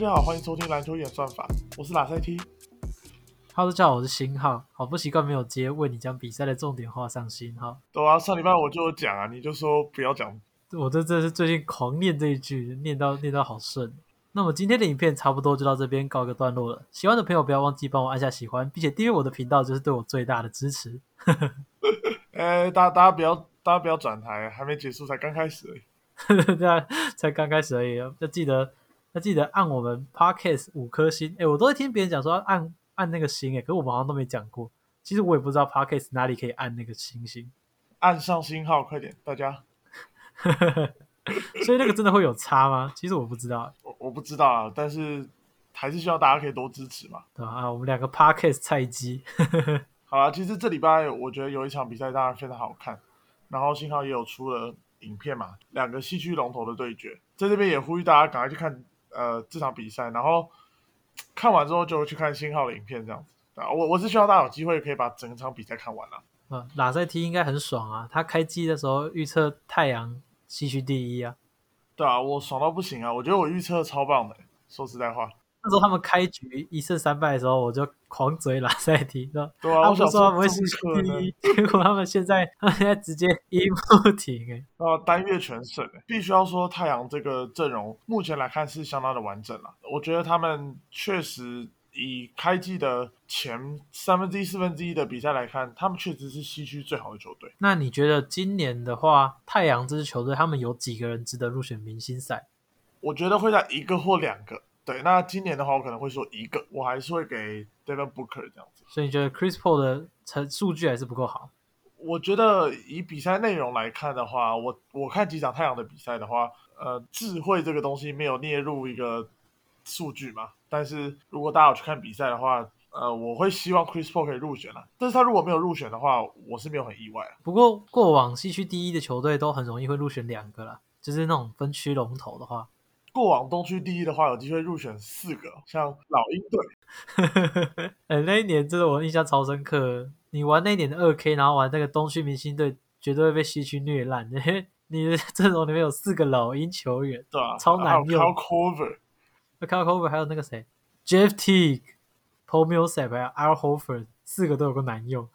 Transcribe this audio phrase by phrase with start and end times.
[0.00, 2.40] 家好，欢迎收听篮球演算法，我是拉塞 T。
[3.52, 4.64] Hello，大家好，我是新浩。
[4.72, 7.78] 好不习惯没有接为你将比赛的重点画上星号。
[7.92, 10.40] 对啊，上礼拜我就有讲啊，你就说不要讲。
[10.72, 13.92] 我这真是最近狂念这一句，念到念到好顺。
[14.32, 16.82] 那么今天的影片差不多就到这边告个段落了。
[16.90, 20.98] 喜欢的朋友不要忘记帮我按下喜欢，并且订阅我的频道，就是对我最大的支持。
[22.32, 25.82] 哎，大家大家不要大家不要转台，还没结束，才刚开始而已。
[26.56, 26.86] 对啊，
[27.18, 28.72] 才刚开始而已，要记得
[29.12, 31.34] 要记得按我们 Podcast 五颗星。
[31.38, 34.70] 哎，我都会听别人讲说按按那个星，哎，可是我们好像都没讲过。
[35.02, 37.50] 其实我也不知道 Podcast 哪里可以按那个星星，
[38.00, 39.62] 按上星号，快点，大家。
[41.64, 42.92] 所以那个真的会有差吗？
[42.94, 45.28] 其实我不知道，我我不知道啊，但是
[45.72, 47.24] 还是希望大家可以多支持嘛。
[47.34, 49.22] 对啊，我们两个 Parkes 菜鸡。
[50.04, 52.98] 好啊，其实这礼拜我觉得有一场比赛当然非常好看，
[53.48, 60.50] 然后幸好也有出了影片嘛，两个戏剧龙头的对决，在这边也呼吁大家赶快去看呃这场比赛，然后
[61.34, 63.70] 看完之后就去看新号的影片这样子啊。
[63.70, 66.22] 我我是希望大家有机会可以把整场比赛看完了。
[66.50, 70.20] 嗯，拉塞 T 应该很爽啊，他开机的时候预测太阳。
[70.50, 71.36] 西区第一啊，
[71.94, 73.14] 对啊，我爽到不行啊！
[73.14, 74.36] 我觉得我预测超棒的。
[74.68, 75.30] 说实在话，
[75.62, 89.74] 那时候他们开局一胜三败的时候，我就狂追拉塞提，对啊，他们说他们会西区第一， 结果他们现在，他们现在直接一不停哎，啊，单月全胜哎，必须要说太阳这个阵容目前来看是相当的完整了。
[89.92, 91.68] 我觉得他们确实。
[91.92, 97.52] 以开季的前三分之一、四分之一的比赛来看，他们确实是西区最好的球队。
[97.58, 102.46] 那你觉得今年的话，太阳这支球队他们有几个人值得入选明星赛？
[103.00, 104.62] 我觉得会在一个或两个。
[104.84, 108.84] 对，那今年的话，我可能会说一个，我还是会给 Devin Booker 这样子。
[108.88, 111.50] 所以你觉得 Chris Paul 的成数据还是不够好？
[111.96, 119.28] 我觉得以比赛内容来看的话，我我看几场太阳的比赛的话，呃，智慧这个东西没有列入一个。
[119.82, 124.86] 数据嘛，但是如果大家有去看比赛的话，呃，我会希望 Chris Paul 可以入选了。
[124.98, 127.24] 但是他如果没有入选的话，我是没有很意外。
[127.42, 132.68] 不过过往西区第一的球队都很容易会入选两个啦，就是那种分区龙头的话。
[133.12, 137.92] 过往东区第一的话，有机会入选四个，像老鹰队。
[138.08, 140.10] 哎，那一年真的我印象超深刻。
[140.30, 144.30] 你玩那一年的二 K，然后玩那个东区明星队，绝对会被西区虐烂。
[144.92, 148.06] 你的阵容里面有四个老鹰球员，对啊，超难用。
[148.06, 150.66] c a r Cover 还有那个谁
[151.06, 151.82] ，Jeff Teague、
[152.46, 155.28] Paul Millsap 还有 Al Horford，四个都有个难用。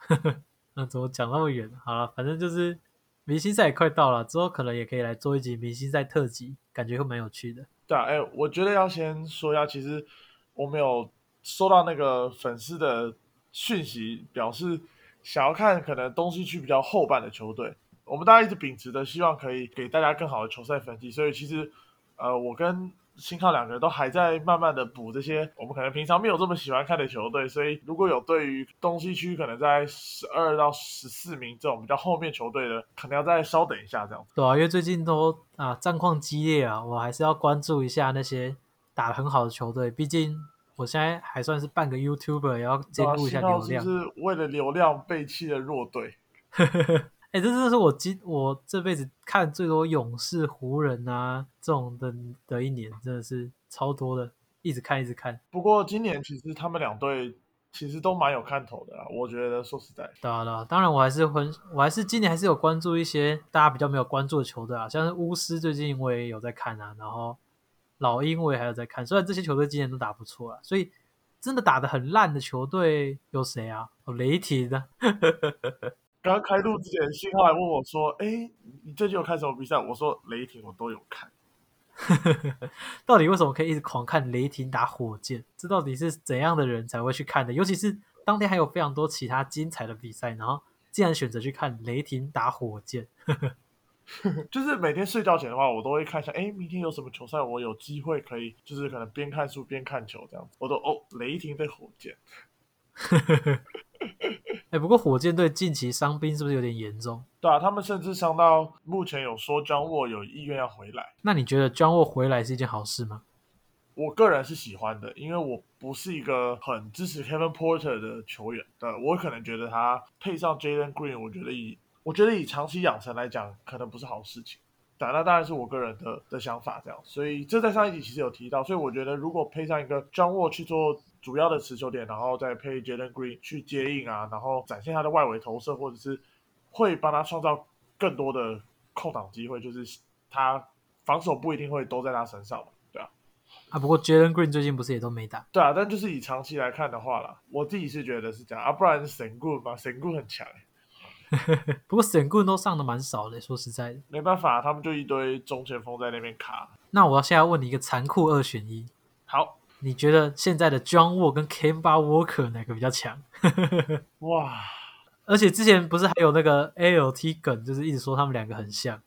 [0.73, 1.71] 那 怎么讲那么远？
[1.83, 2.79] 好了，反正就是
[3.23, 7.65] 明星赛也快到了，之后可能也可以来做一集明星赛特辑，感觉会蛮有趣的。
[7.87, 10.05] 对啊，哎，我觉得要先说一下，其实
[10.53, 11.09] 我们有
[11.41, 13.15] 收到那个粉丝的
[13.51, 14.79] 讯息，表示
[15.23, 17.73] 想要看可能东西区比较后半的球队。
[18.03, 21.71] 我们大家一直秉持的希望可以给大家更好的球赛分析，所以其实
[22.17, 34.31] 呃，我跟信号两个人都还在慢慢的补这些我们可能平常没有这么喜欢看的球队，所以如果有对于东西区可能在十二到十四名这种比较后面球队的，可能要再稍等一下这样子。
[34.35, 38.55] 对啊，因为最近都啊战况激烈啊，我还是要关注一下那些
[38.93, 40.37] 打很好的球队，毕竟
[40.75, 43.83] 我现在还算是半个 YouTuber，也要兼顾一下流量。
[43.83, 46.15] 是为了流量背弃的弱队。
[47.35, 52.15] 哎，这真的是我今我这辈子看最多勇士、湖人啊这种的
[52.47, 54.31] 的一年，真的是超多的，
[54.61, 55.37] 一直看一直看。
[55.51, 57.35] 不过今年其实他们两队
[57.73, 60.09] 其实都蛮有看头的啦，我觉得说实在。
[60.21, 67.37] 对啊，对啊，当然我还是很，我还是今年还是有关注一些大家比较没有关注的球队啊，像是巫师最近我也有在看啊，然后
[67.97, 70.89] 老鹰我也还有在看，虽然这些球队今年都打不错啊，所以
[71.41, 73.89] 真的打的很烂的球队有谁啊？
[74.05, 74.85] 哦，雷霆的。
[75.01, 75.11] 刚
[76.25, 78.49] 刚开录之前，信号还问我说：“哎，
[78.83, 81.31] 你最近有看什么比赛？”我说：“雷霆，我都有看。
[83.05, 85.45] ”到底为什么可以一直狂看雷霆打火箭？
[85.55, 87.53] 这到底是怎样的人才会去看的？
[87.53, 93.07] 尤其是当天还有非常多其他精彩的比赛，然后竟然选择去看雷霆打火箭。
[94.49, 100.57] 就是每天睡觉前的话，我都会看一下，哎，明天有什么球赛，我有机会可以，就是可能边看书边看球这样子。
[100.59, 102.17] 我都哦，雷霆对火箭。
[104.71, 107.23] 哎，不过火箭队近期伤兵是不是有点严重？
[107.39, 111.13] 对啊，他们甚至伤到目前有说 John Wall 有意愿要回来。
[111.21, 113.21] 那你觉得 John Wall 回来是一件好事吗？
[113.93, 118.65] 我个人是喜欢的，因为我不是一个很支持 Kevin Porter 的球员。
[118.77, 124.59] 对，我可能觉得他配上 Jalen Green，我觉得以我觉得以长期养成来讲，可能不是好事情。
[124.97, 126.99] 对，那当然是我个人的的想法这样。
[127.03, 130.99] 所以这在上一集其实有提到，所以我觉得如果配上一个 John Wall 去做。
[131.25, 136.21] 主要的持球点，然后再配 Jalen Green 去接应啊，然后展现他的外围投射，或者是
[136.69, 137.65] 会帮他创造
[137.97, 138.61] 更多的
[138.93, 140.63] 空档机会，就是他
[141.03, 143.09] 防守不一定会都在他身上嘛，对啊。
[143.71, 143.79] 啊。
[143.79, 145.43] 不过 Jalen Green 最近不是也都没打？
[145.51, 150.47] 对啊，但就是以长期来看的话啦，我自己是觉得是这样啊，不然神棍嘛，神棍很强。
[151.87, 156.69] 不过神棍都上的蛮少的，说实在的，没办法，他们就一堆中前锋在那边卡。
[156.91, 158.85] 那我要现在问你一个残酷二选一，
[159.25, 163.21] 好，你觉得现在的 John Wall 跟 Kemba Walker 哪个比较强？
[164.21, 164.55] 哇！
[165.25, 168.99] 而且之前不是还有那个 ALT 梗，就是一直说他们两个很像。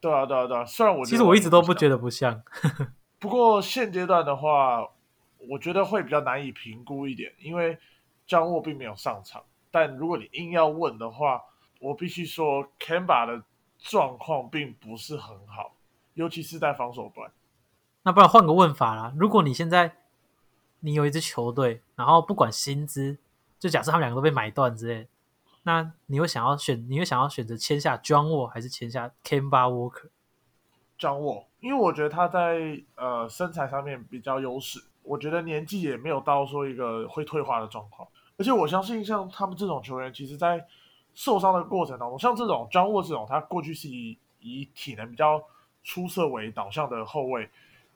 [0.00, 0.64] 对啊，对啊，对啊。
[0.64, 2.42] 虽然我其实我一直都不，觉得不像。
[3.20, 4.88] 不过现阶段的话，
[5.50, 7.78] 我觉得会比较难以评估一点，因为
[8.26, 9.42] 江沃并没有上场。
[9.70, 11.42] 但如果你硬要问的话，
[11.80, 13.42] 我必须说 Kemba 的
[13.78, 15.74] 状况并不是很好，
[16.14, 17.30] 尤其是在防守端。
[18.04, 19.96] 那不然换个问法啦，如果你现在
[20.84, 23.16] 你有一支球队，然后不管薪资，
[23.58, 25.08] 就假设他们两个都被买断之类。
[25.62, 26.86] 那你会想要选？
[26.90, 40.66] 你会想要选择签下 John Wall 还是签下 Kemba Walker？John Wall，因为我觉得他在呃身材上面比较优势，我觉得年纪也没有到说一个会退化的状况，而且我相信像他们这种球员，其实在
[41.14, 45.42] 受伤的过程当中，像这种 John Wall 这种，他过去是以以体能比较
[45.82, 47.48] 出色为导向的后卫，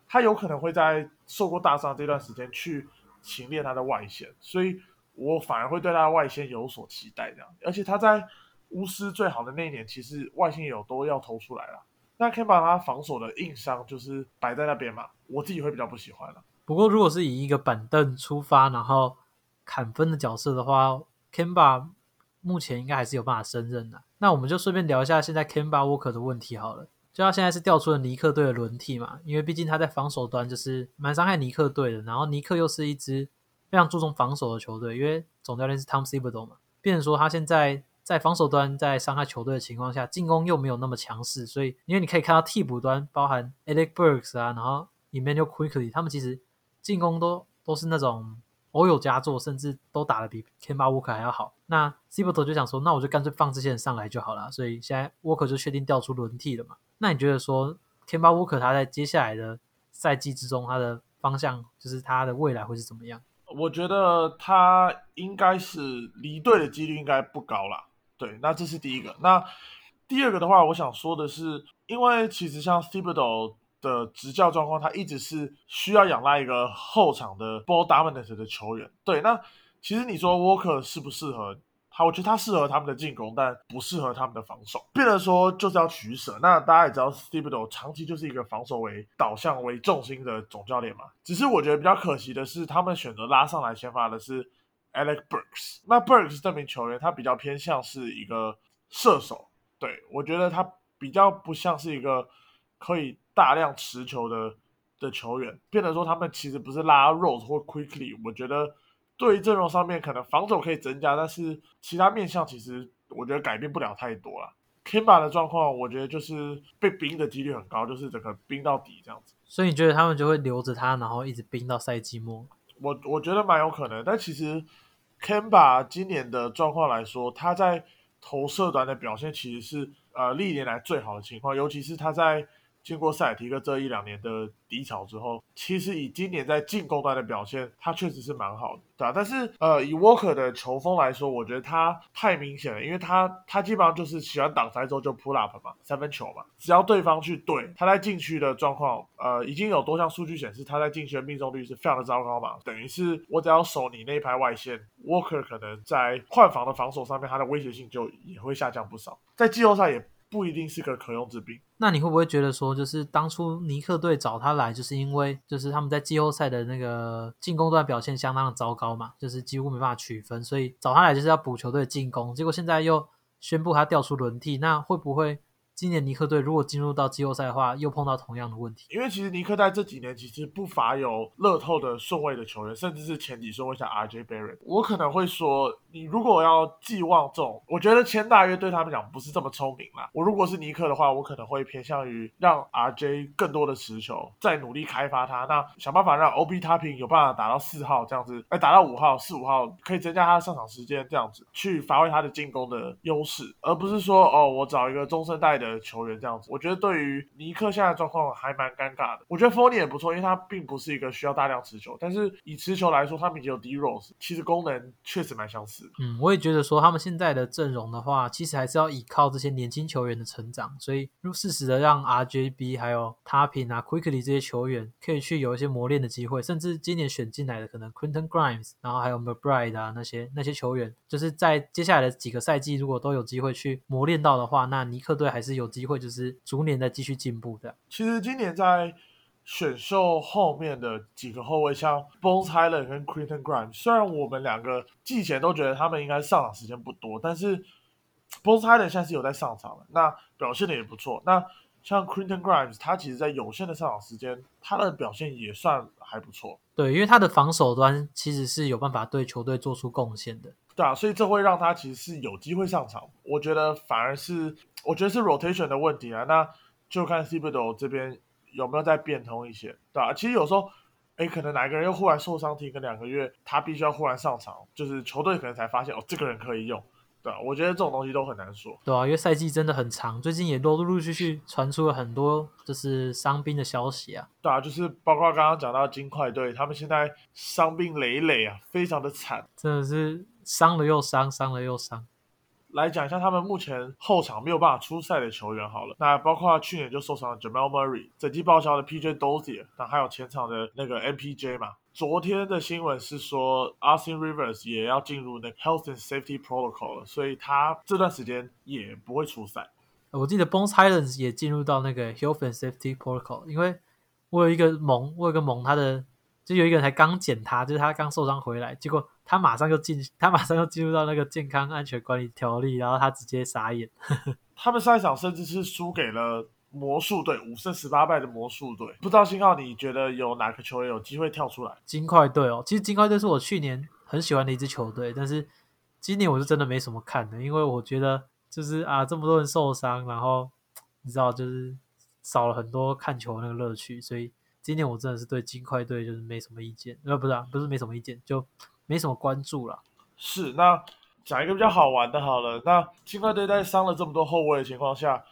[0.08, 2.88] 他有可能会在受过大伤这段时间去
[3.20, 4.80] 勤练他的外线，所以。
[5.20, 8.24] 我反而会对他的外线有所期待，这样，而且他在
[8.68, 11.82] 巫师最好的那一年，其实外线有都要投出来了。
[12.18, 16.44] 那可以把他防守的硬伤就是摆在那边嘛，我自己会比较不喜欢了。
[16.64, 19.16] 不过如果是以一个板凳出发，然后
[19.64, 21.00] 砍分的角色的话
[21.34, 21.88] ，Kemba
[22.40, 24.00] 目前应该还是有办法胜任的。
[24.18, 26.88] 那我们就顺便聊一下现在 Kemba Walker 的问题好了。
[27.18, 33.28] 就他现在是调出了尼克队的轮替嘛，因为毕竟他在防守端就是蛮伤害尼克队的，然后尼克又是一支。
[33.70, 46.40] 非常注重防守的球队，因为总教练是 Tom Thibodeau 嘛，变成说他现在在防守端在伤害球队的情况下，进攻又没有那么强势，所以因为你可以看到替补端包含 Alec Burks 啊，然后 Emmanuel Quickly，他们其实
[46.80, 48.40] 进攻都都是那种
[48.70, 51.52] 偶有佳作，甚至都打得比 Kemba Walker 还要好。
[51.66, 56.76] 那 Thibodeau 就想说，那我就干脆放这些人上来就好了，所以现在 Walker 就确定调出轮替了嘛。
[56.98, 59.58] 那你觉得说 Kemba Walker 他在接下来的
[59.90, 63.20] 赛季之中，他的方向就是他的未来会是怎么样？
[63.56, 65.80] 我觉得他应该是
[66.16, 67.86] 离队的几率应该不高啦。
[68.16, 69.16] 对，那这是第一个。
[69.20, 69.42] 那
[70.06, 78.90] 第二个的话，我想说的是，因为其实像 Thibodeau 的执教状况，他一直是需要仰赖一个后场的 ball dominant 的球员。
[79.04, 79.40] 对，那
[79.80, 81.58] 其实你说 Walker 适不适合？
[81.98, 84.80] 好，我觉得他适合他们的进攻，但不适合他们的防守。
[84.92, 86.38] 变得说就是要取舍。
[86.40, 91.06] 那大家也知道，Steve o 长期就是一个防守为导向为重心的总教练嘛。
[91.24, 94.48] 只是我觉得比较可惜的是，他们选择拉上来先发的是
[94.92, 95.80] Alex Burks。
[95.88, 98.56] 那 Burks 这名球员，他比较偏向是一个
[98.90, 99.48] 射手。
[99.80, 102.28] 对我觉得他比较不像是一个
[102.78, 104.54] 可以大量持球的
[105.00, 105.58] 的球员。
[105.68, 108.16] 变得说他们其实不是拉 Rose 或 Quickly。
[108.24, 108.72] 我觉得。
[109.18, 114.54] 对于阵容上面可能防守可以增加，但是其他面向其实我觉得改变不了太多了。
[114.84, 119.34] Kimba 的状况，我觉得就是被冰的几率很高，就是整个冰到底这样子。
[119.44, 122.46] 所以你觉得他们就会留着他，然后一直冰到赛季末？
[122.80, 124.02] 我我觉得蛮有可能。
[124.04, 124.64] 但其实
[125.20, 127.84] Kimba 今年的状况来说，他在
[128.20, 132.46] 投射端的表现其实是呃历年来最好的情况，尤其是他在。
[132.82, 139.12] 经过塞尔提克这一两年的低潮之后，其实以今年在进攻端的表现，他确实是蛮好的，对吧？
[139.14, 160.08] 但是呃，以沃克的球风来说，我觉得他太明显了，因为他他基本上就是喜欢挡拆之后就 pull up 嘛，三分球嘛，只要对方去对他在禁区的状况，呃，已经有多项数据显示他在禁区的命中率是非常的糟糕嘛，等于是我只要守你那一排外线，沃克可能在换防的防守上面，他的威胁性就也会下降不少，在季后赛也。
[160.30, 161.58] 不一定是个可用之兵。
[161.78, 172.34] 那你会不会觉得说，就是当初尼克队找他来，就是因为就是他们在季后赛的那个进攻端表现相当的糟糕嘛，就是几乎没办法取分，所以找他来就是要补球队的进攻。
[172.34, 173.08] 结果现在又
[173.40, 175.38] 宣布他调出轮替，那会不会？
[175.74, 178.88] 今年尼克队如果进入到季后赛的话，又碰到同样的问题。
[178.90, 184.58] 因为其实尼克在这几年其实不乏有乐透的顺位的球员，甚至是前几顺位像 RJ Barrett。
[184.62, 190.08] 我可能会说，你如果要寄望这种，我觉得签大约对他们讲不是这么聪明啦。
[190.12, 205.78] 我如果是尼克的话，我可能会偏向于让 RJ 更多的持球，再努力开发他，那想办法让 OB Topping 有办法打到四号这样子，哎，打到五号、四五号可以增加他的上场时间，这样子去发挥他的进攻的优势，而不是说哦，我找一个中生代的。
[205.88, 206.48] 球员这样子。
[206.50, 209.24] 我觉得对于尼克现在状况还蛮尴尬的。
[209.28, 215.77] 我觉得 Fournier 也不错，因为他并不是一个需要大量持球，但是以持球来说，他们已经有 D Rose，其实功能确实蛮相似。
[215.98, 237.74] 嗯，我也觉得说他们现在的阵容的话，其实还是要依靠这些年轻球员的成长，所以如适时的让 RJB 还有 Tapping 啊 Quickly 这些球员可以去有一些磨练的机会，甚至今年选进来的可能 Quinton Grimes，然后还有 McBride 啊那些那些球员，就是在接下来的几个赛季，如果都有机会去磨练到的话，那尼克队还是有机会，就是逐年在继续进步的。
[237.88, 238.94] 其实今年在
[239.48, 247.56] 选秀后面的几个后卫，像 Bones Hyland 跟 Quentin Grimes，虽然我们两个季前都觉得他们应该上场时间不多，但是
[248.44, 251.22] Bones Hyland 现在是有在上场了，那表现的也不错。
[251.24, 251.42] 那
[251.82, 256.60] 像 c r e t o n Grimes，他其实在有限的上场时间，他的表现也算还不错。
[256.74, 260.52] 对，因为他的防守端其实是有办法对球队做出贡献的。
[260.76, 263.08] 对啊，所以这会让他其实是有机会上场。
[263.22, 266.24] 我觉得反而是，我觉得是 rotation 的问题啊。
[266.24, 266.46] 那
[266.90, 268.20] 就看 c b d o 这边
[268.58, 270.12] 有没有再变通一些，对吧？
[270.12, 270.68] 其实有时候，
[271.16, 276.82] 哎，可能哪个人又忽然受伤停个两个月，他必须要忽然上场，就是球队可能才发现哦，这个人可以用。
[277.20, 278.78] 对吧，我觉得这种东西都很难说。
[278.84, 284.28] 对啊，因为赛季真的很长，最近也陆陆续续传出了很多就是伤兵的消息啊。
[284.40, 292.06] 对啊，就是包括刚刚讲到金块队，他们现在伤病累累啊，非常的惨，真的是伤了又伤，伤了又伤。
[292.78, 301.72] 来讲一下他们目前后场没有办法出赛的球员好了，那包括去年就受伤的 Jamal Murray，整季报销的 PJ Dozier，那还有前场的那个 MPJ 嘛。
[301.92, 309.68] 昨天的新闻是说，Austin Rivers 也要进入那 Health and Safety Protocol 了，所以他这段时间也不会出赛。
[310.12, 313.80] 我记得 Bones Highlands 也进入到那个 Health and Safety Protocol，因为
[314.30, 316.04] 我有一个盟，我有个盟，他的
[316.44, 323.90] 就有一个人才刚捡他，就是他刚受伤回来，结果他马上就进，他马上就进入到那个健康安全管理条例，然后他直接傻眼。
[324.56, 326.48] 他们上一场甚至是输给了。
[326.70, 331.74] 魔术队五胜十八败的魔术队，不知道信号，你觉得有哪个球员有机会跳出来？
[331.86, 335.48] 金块队哦，其实金块队是我去年很喜欢的一支球队，但是
[335.98, 340.50] 今年我是真的没什么看的，因为我觉得就是啊，这么多人受伤，然后
[341.00, 341.74] 你知道，就是
[342.22, 344.30] 少了很多看球那个乐趣，所以
[344.60, 348.46] 今年我真的是对金块队就是没什么意见，呃，不是啊，不是没什么意见，就
[348.88, 349.78] 没什么关注了。
[350.16, 350.82] 是，那
[351.24, 355.24] 讲一个比较好玩的，好了，那金块队在伤了这么多后卫的情况下。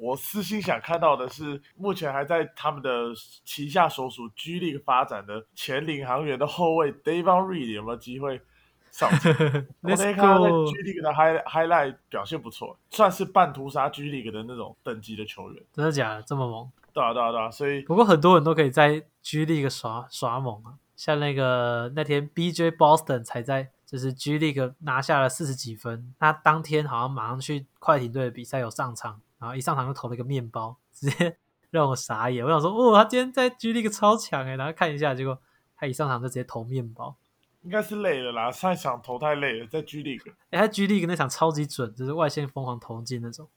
[0.00, 3.08] 我私心想看到的是，目前还在他们的
[3.44, 8.40] 旗下所属 G League 发展的前领航员的后卫 Davon Reed 有没有机会
[8.92, 9.32] 上场？
[9.82, 15.60] 我那天看他在 G League 的 High Highlight 表现不错，算是半屠杀 G League 的那种等级的球员。
[15.72, 16.22] 真的假的？
[16.22, 16.70] 这么猛？
[16.92, 17.50] 对啊，对啊，对啊。
[17.50, 29.20] 所以不过很多人都可以在 G League 耍耍猛啊，像那个那天 BJ Boston 才在就是 G League 拿下了四十几分，他当天好像马上去快艇队的比赛有上场。
[29.38, 31.36] 然后一上场就投了一个面包，直接
[31.70, 32.44] 让我傻眼。
[32.44, 34.56] 我想说，哦，他今天在 G League 超强哎！
[34.56, 35.40] 然后看一下，结果
[35.76, 37.14] 他一上场就直接投面包，
[37.62, 38.50] 应该是累了啦。
[38.50, 40.32] 上一场投太累了，在 G League。
[40.50, 43.48] 哎，他 G League 那场超级准，就是外线疯狂投进那种。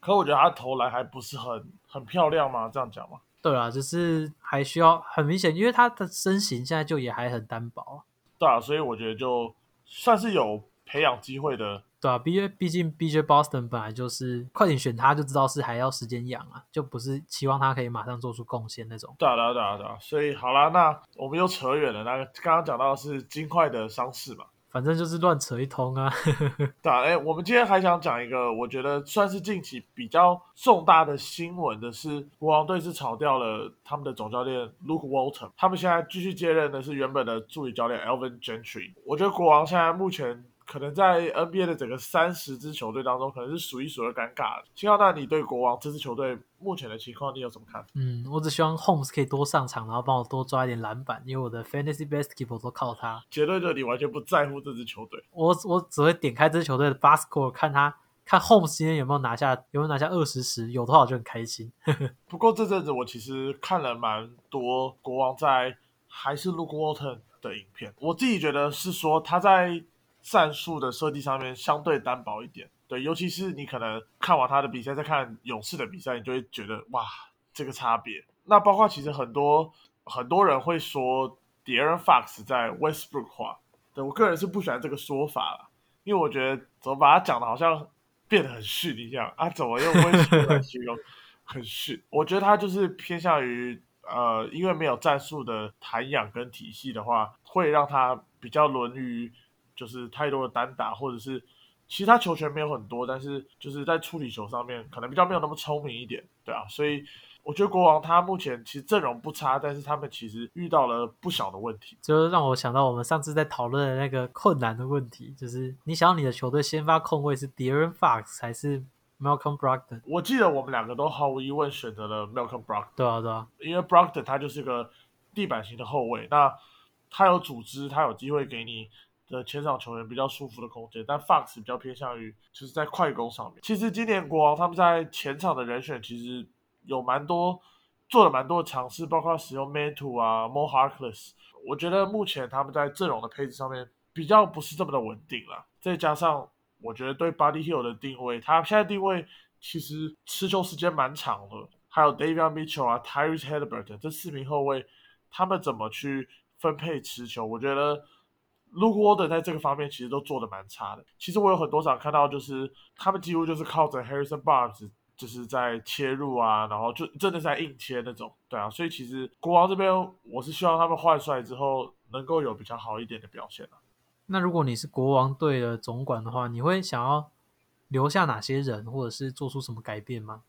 [0.00, 2.68] 可我觉得他投篮还不是很很漂亮吗？
[2.68, 3.20] 这样讲吗？
[3.44, 8.02] 对啊，就是还需要很明显，因为他的身形现在就也还很单薄。
[8.38, 11.82] 对啊，所以我觉得就算是有培养机会的。
[12.00, 19.14] 对啊，毕毕竟 B J Boston 本来就是快点选他就知道是还要时间养啊，就不是期望他可以马上做出贡献那种。
[19.18, 22.02] 对啊，对啊，对啊，所以好啦，那我们又扯远了。
[22.02, 26.12] 那个刚刚讲到的是金块的伤势嘛，反正就是乱扯一通啊。
[26.82, 38.92] 对啊，哎，我们今天还想讲一个，我觉得算是近期比较重大的新闻的是，国王队是炒掉了他们的总教练 Luke Walton，他们现在继续接任的是原本的助理教练 Alvin Gentry。
[39.06, 40.44] 我觉得国王现在目前。
[40.66, 44.64] 可能在 NBA 的整个三十支球队当中，可能是数一数二尴尬的。
[44.74, 47.88] 青奥，那你对国王这支球队目前的情况，你有什么看法？
[47.94, 53.22] 嗯，我只希望 Holmes 可以多上场，然后帮我多抓一点篮板，因为我的 Fantasy Basketball 都靠他。
[53.30, 55.22] 结论就是你完全不在乎这支球队。
[55.32, 57.94] 我我只会点开这支球队的 Basketball，看他
[58.24, 61.70] 看 Holmes 今天有没有拿下，有没有拿下二十十，有的话我就很开心。
[62.26, 65.76] 不过这阵子我其实看了蛮多国王在
[66.08, 69.84] 还是 Luke Walton 的影片，我自己觉得是说他在。
[70.24, 77.04] 战术的设计上面相对单薄一点，对，尤其是你可能看完他的比赛，再看勇士的比赛，你就会觉得哇，
[77.52, 78.24] 这个差别。
[78.44, 79.70] 那包括其实很多
[80.04, 83.58] 很多人会说 De'Aaron Fox 在 Westbrook 化，
[83.92, 85.68] 对我个人是不喜欢这个说法了，
[86.04, 87.86] 因为我觉得怎么把它讲的好像
[88.26, 89.50] 变得很逊一样啊？
[89.50, 90.96] 怎么用 Westbrook 来形容
[91.44, 92.02] 很逊？
[92.08, 93.78] 我觉得他就是偏向于
[94.08, 99.30] 呃，因为没有战术的涵养跟体系的话，会让他比较沦于。
[99.76, 101.42] 就是太多的单打，或者是
[101.86, 107.04] 其他球权没有很多，但是就是在处理球上面可能比较没有那么聪明一点，对啊，所以
[107.42, 118.82] 我觉得国王他目前其实阵容不差，但是他们其实遇到了不小的问题，就让我想到我们上次在讨论的那个困难的问题，就是你想要你的球队先发控卫是 De'Aaron Fox 还是
[119.20, 120.00] Malcolm Brogdon？
[120.06, 124.90] 我记得我们两个都毫无疑问选择了 Malcolm Brogdon，对啊对啊，因为 Brogdon 他就是个
[125.34, 126.50] 地板型的后卫，那
[127.10, 128.88] 他有组织，他有机会给你。
[129.26, 133.60] 的前场球员比较舒服的空间，但 Fox 比较偏向于就是在快攻上面。
[133.62, 136.46] 其实今年国王他们在前场的人选其实
[136.84, 137.58] 有蛮多
[138.08, 141.30] 做了蛮多的尝试，包括使用 Mantu 啊，More Harkless。
[141.66, 145.64] 我觉得目前他们在阵容的配置上面比较不是这么的稳定了。
[145.80, 146.46] 再加上
[146.82, 149.26] 我觉得对 Buddy Hill 的定位，他现在定位
[149.58, 151.68] 其实持球时间蛮长的。
[151.88, 154.84] 还有 David Mitchell 啊，Tyrese Halliburton 这四名后卫，
[155.30, 156.28] 他们怎么去
[156.58, 157.46] 分配持球？
[157.46, 158.04] 我觉得。
[158.74, 161.04] Luke Walton 在这个方面其实都做的蛮差的。
[161.18, 168.32] 其实我有很多场看到，就是他们几乎就是靠着 Harrison Barnes 就是在切入啊，然后就真的在硬切那种。
[168.48, 169.92] 对啊，所以其实国王这边
[170.24, 173.78] 我是希望他们换帅之后能够有比较好一点的表现啊。
[174.26, 177.30] 那如果你是国王队的总管的话，你会想要
[177.88, 180.42] 留下哪些人，或者是做出什么改变吗？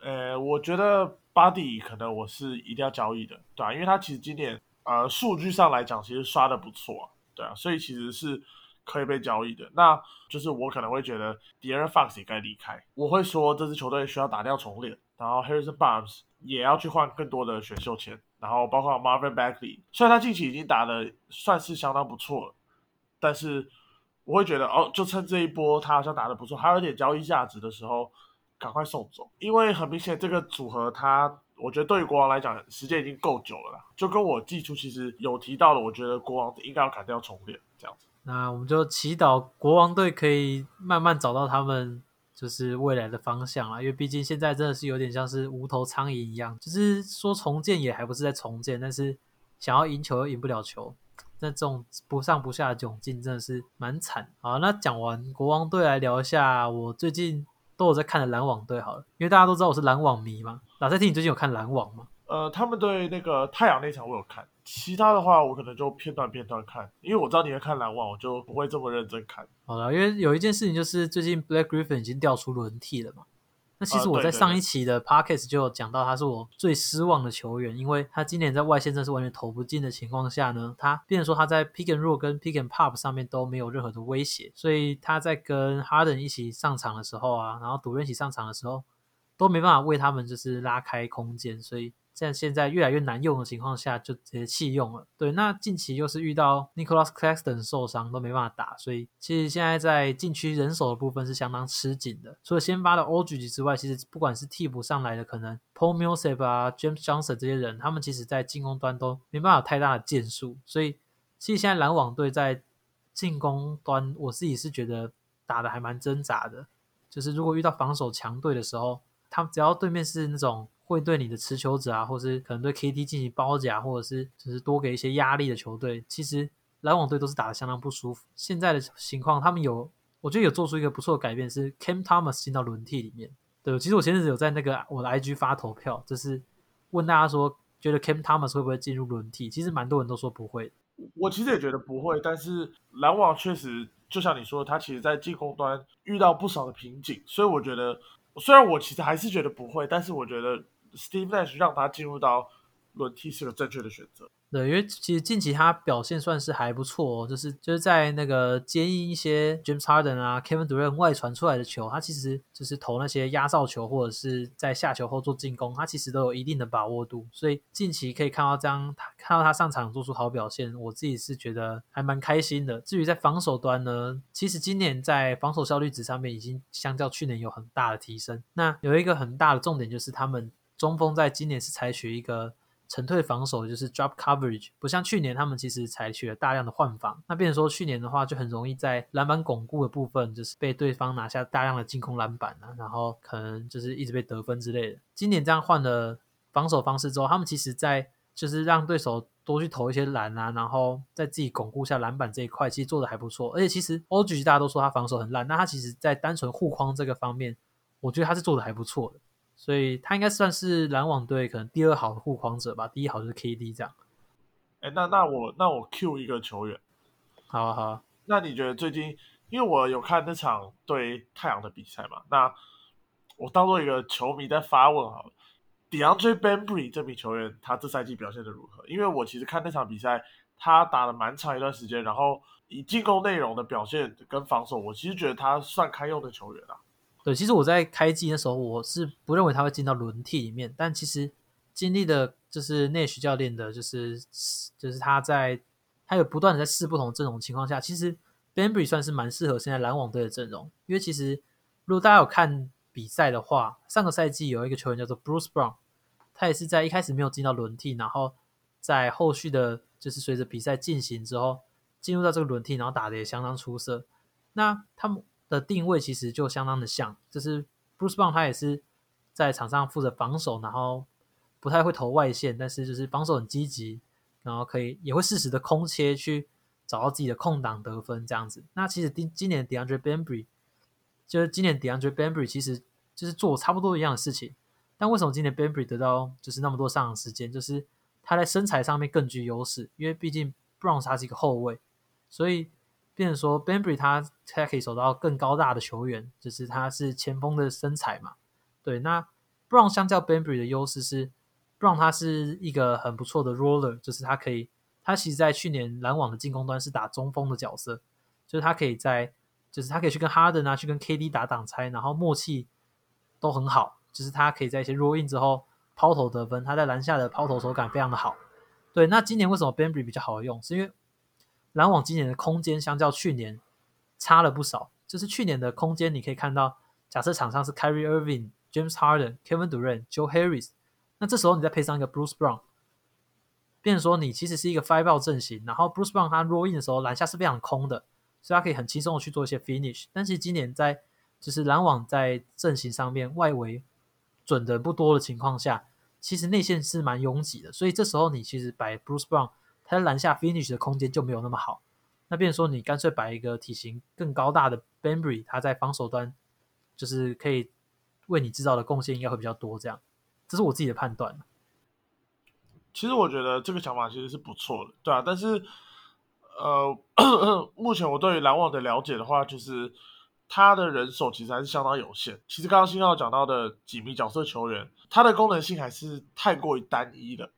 [0.00, 7.08] 呃，我觉得 Buddy 可能我是一定要交易的，对啊，因为他其实今年呃数据上来讲其实刷的不错。
[7.34, 8.40] 对啊，所以其实是
[8.84, 9.70] 可以被交易的。
[9.74, 12.82] 那就是我可能会觉得 De'Aaron Fox 也该离开。
[12.94, 22.54] 我会说这支球队需要打掉重练，然后 Harrison Barnes 也要去换更多的选秀签，然后包括 Marvin Bagley，虽然他近期已经打的算是相当不错了，
[23.20, 23.68] 但是
[24.24, 28.10] 我会觉得哦，就趁这一波他好像打的不错，还有点交易价值的时候，
[28.58, 31.41] 赶快送走，因为很明显这个组合他。
[31.56, 33.84] 我觉得对于国王来讲，时间已经够久了啦。
[33.96, 38.06] 就跟我寄出其实有提到的，我觉得国王应该要砍掉重练这样子。
[38.24, 42.02] 那我们就祈祷国王队可以慢慢找到他们
[42.34, 43.80] 就是未来的方向啦。
[43.80, 49.16] 因为毕竟现在真的是有点像是无头苍蝇一样，就是说重建也还不是在重建，但是
[49.58, 50.94] 想要赢球又赢不了球，
[51.38, 54.32] 那这种不上不下的窘境真的是蛮惨。
[54.40, 57.46] 好，那讲完国王队，来聊一下我最近。
[57.82, 60.60] 都有在看的篮网队好了，因为大家都知道我是篮网迷嘛。
[60.78, 62.06] 老赛听你最近有看篮网吗？
[62.26, 69.44] 呃，他们对那个太阳那场我有看，其他的话我可能就片段片段看，因为我知道你会看篮网，我就不会这么认真看。
[69.66, 73.24] 好了，因为有一件事情就是最近 Black Griffin 已经调出轮替了嘛。
[73.82, 88.84] 那其实我在上一期的 podcast 就有讲到，他是我最失望的球员，因为他今年在外线真是完全投不进的情况下呢，他变成说他在 pick and roll 跟 pick and pop 上面都没有任何的威胁，所以他在跟 Harden 一起上场的时候啊，然后独任一起上场的时候，
[89.36, 91.92] 都没办法为他们就是拉开空间，所以。
[92.14, 95.06] 在现在越来越难用的情况下，就直接弃用了。
[95.16, 102.38] 对，那近期又是遇到 Nicholas Claxton 受伤，都没办法打，所以其实现在在禁区人手的部分是相当吃紧的。
[102.44, 110.58] 除了先发的 OG 之外，其实不管是替补上来的，可能 Paul Millsap 啊、James Johnson 这些人，他们其实在进攻端都没办法太大的建树。
[110.66, 110.98] 所以
[111.38, 112.62] 其实现在篮网队在
[113.14, 115.12] 进攻端，我自己是觉得
[115.46, 116.66] 打的还蛮挣扎的。
[117.08, 120.68] 就是如果遇到防守强队的时候，他们只要对面是那种。
[120.92, 126.48] 会对你的持球者啊，或是可能对 KT 进行包夹，或者是只是多给一些压力的球队，其实
[126.82, 128.26] 篮网队都是打的相当不舒服。
[128.36, 133.30] 现在的情况，他们有，我觉得有做出一个不错的改变，是 Cam Thomas 进到轮替里面。
[133.62, 136.42] 对，其实我前阵子有在那个我的 IG 发投票，就是
[136.90, 139.48] 问大家说，觉得 Cam Thomas 会不会进入轮替？
[139.48, 140.72] 其实蛮多人都说不会。
[141.14, 147.98] 我其实也觉得不会，但是篮网确实就像你说，他其实在进攻端遇到不少的瓶颈，所以我觉得，
[148.36, 150.64] 虽然我其实还是觉得不会，但是我觉得。
[150.94, 152.48] Steve Nash 让他进入到
[152.92, 154.28] 轮替是个正确的选择。
[154.50, 167.26] 对，因为其实近期他表现算是还不错，就是就是在那个接应一些 James Harden 啊、Kevin Durant 外传出来的球，他其实就是投那些压哨球或者是在下球后做进攻，他其实都有一定的把握度。
[167.32, 172.78] 所以近期可以看到这样，看到他上场做出好表现，我自己是觉得还蛮开心的。
[172.82, 178.42] 至于在防守端呢，其实今年在防守效率值上面已经相较去年有很大的提升。
[178.52, 180.52] 那有一个很大的重点就是他们。
[180.82, 182.54] 中锋在今年是采取一个
[182.88, 187.22] 沉退防守，就是 drop coverage，不像去年他们其实采取了大量的换防。
[187.28, 194.98] 那变成说去年的话，就很容易在篮板巩固的部分，就是被对方拿下大量的进攻篮板啊，然后可能就是一直被得分之类的。
[195.14, 196.18] 今年这样换了
[196.50, 203.54] 防守方式之后，他们其实在就是让对手多去投一些篮啊，然后在自己巩固下篮板这一块，其实做的还不错。
[203.54, 207.56] 而且其实 OG 大家都说他防守很烂，那他其实在单纯护框这个方面，
[208.00, 209.20] 我觉得他是做的还不错的。
[209.62, 213.94] 所以他应该算是篮网队可能第二好的护框者吧，第一好就是 KD 这样。
[214.80, 216.80] 哎，那那我那我 Q 一个球员，
[217.46, 218.02] 好啊好啊。
[218.24, 219.16] 那你觉得最近
[219.50, 222.52] 因为我有看那场对太阳的比赛嘛，那
[223.36, 225.30] 我当做一个球迷在发问好了
[225.92, 228.84] ，DeAndre Bembry 这名球员他这赛季表现的如何？
[228.88, 230.24] 因为我其实看那场比赛，
[230.58, 236.74] 他打了蛮长一段时间，然后以进攻内容的表现跟防守，我其实觉得他算堪用的球员啊。
[237.24, 241.30] 对，其实我在开季的时候，我是不认为他会进到轮替里面，但其实
[241.72, 244.20] 经历的就是内许教练的，就是
[244.76, 245.60] 就是他在
[246.04, 248.16] 他有不断的在试不同阵容情况下，其实
[248.56, 251.40] Bembry 算是蛮适合现在篮网队的阵容，因为其实
[251.84, 255.74] 如果大家有看比赛的话，上个赛季有一个球员叫做 Bruce Brown，
[256.34, 258.34] 他也是在一开始没有进到轮替，然后
[258.80, 261.60] 在后续的，就是随着比赛进行之后，
[262.00, 264.06] 进入到这个轮替，然后打的也相当出色。
[264.54, 265.22] 那他们。
[265.52, 267.62] 的定位其实就相当的像，就是
[267.98, 268.82] Bruce Brown 他也是
[269.34, 271.04] 在场上负责防守，然后
[271.60, 274.00] 不太会投外线，但是就是防守很积极，
[274.42, 276.48] 然后可以也会适时的空切去
[276.86, 278.64] 找到自己的空档得分这样子。
[278.72, 280.46] 那其实今今年 DeAndre Bembry
[281.28, 282.82] 就是今年 DeAndre Bembry 其实
[283.14, 284.54] 就是做差不多一样的事情，
[284.96, 287.52] 但为什么今年 Bembry 得到就是那么多上场时间？
[287.52, 287.84] 就是
[288.22, 291.78] 他在身材上面更具优势，因为毕竟 Brown 他是一个后卫，
[292.30, 292.70] 所以。
[293.14, 298.34] 变成说，Bembry 他他可以守到更高大的球员，就是他是前锋的身材嘛。
[298.82, 299.28] 对，那
[299.68, 301.30] Brown 相较 Bembry 的优势是
[301.78, 304.68] ，Brown 他是一个很不错的 roller，就是他可以，
[305.02, 308.00] 他其实在去年篮网的进攻端是打中锋的角色，
[308.46, 309.32] 就是他可以在，
[309.70, 312.66] 就是他可以去跟 Harden 啊，去跟 KD 打挡拆，然后默契
[313.38, 318.36] 都很好，就是他可以在一些 roll in 之后抛投得分，他在篮下的抛投手感非常的好。
[318.92, 320.62] 对，那今年为什么 Bembry 比较好用？
[320.62, 320.92] 是因为
[321.72, 323.60] 篮网今年的空间相较去年
[324.18, 324.90] 差了不少。
[325.06, 326.78] 就是去年的空间，你可以看到，
[327.10, 330.70] 假设场上是 Kyrie Irving、James Harden、Kevin Durant、Joe Harris，
[331.18, 332.60] 那这时候你再配上一个 Bruce Brown，
[333.82, 335.62] 变成说你其实是一个 five out 阵型。
[335.66, 338.04] 然后 Bruce Brown 他 roll in 的时候，篮下是非常空的，
[338.40, 340.06] 所以他可以很轻松的去做一些 finish。
[340.14, 341.02] 但是今年在
[341.38, 343.82] 就是篮网在阵型上面外围
[344.46, 345.84] 准的不多的情况下，
[346.22, 349.50] 其实内线是蛮拥挤的，所以这时候你其实摆 Bruce Brown。
[349.84, 351.82] 他在篮下 finish 的空间就没有那么好，
[352.28, 356.34] 那变说你干脆摆一个体型更高大的 Bembry，他在防守端
[356.96, 357.70] 就是可以
[358.28, 360.00] 为你制造的贡献应该会比较多，这样，
[360.48, 361.40] 这是我自己的判断。
[362.94, 365.64] 其实我觉得这个想法其实是不错的，对啊，但是
[366.58, 366.98] 呃，
[367.74, 369.92] 目前我对于篮网的了解的话，就是
[370.48, 372.38] 他的人手其实还是相当有限。
[372.46, 377.50] 其实刚刚新浩讲到的几名角色球员，他的功能性还是太过于单一了。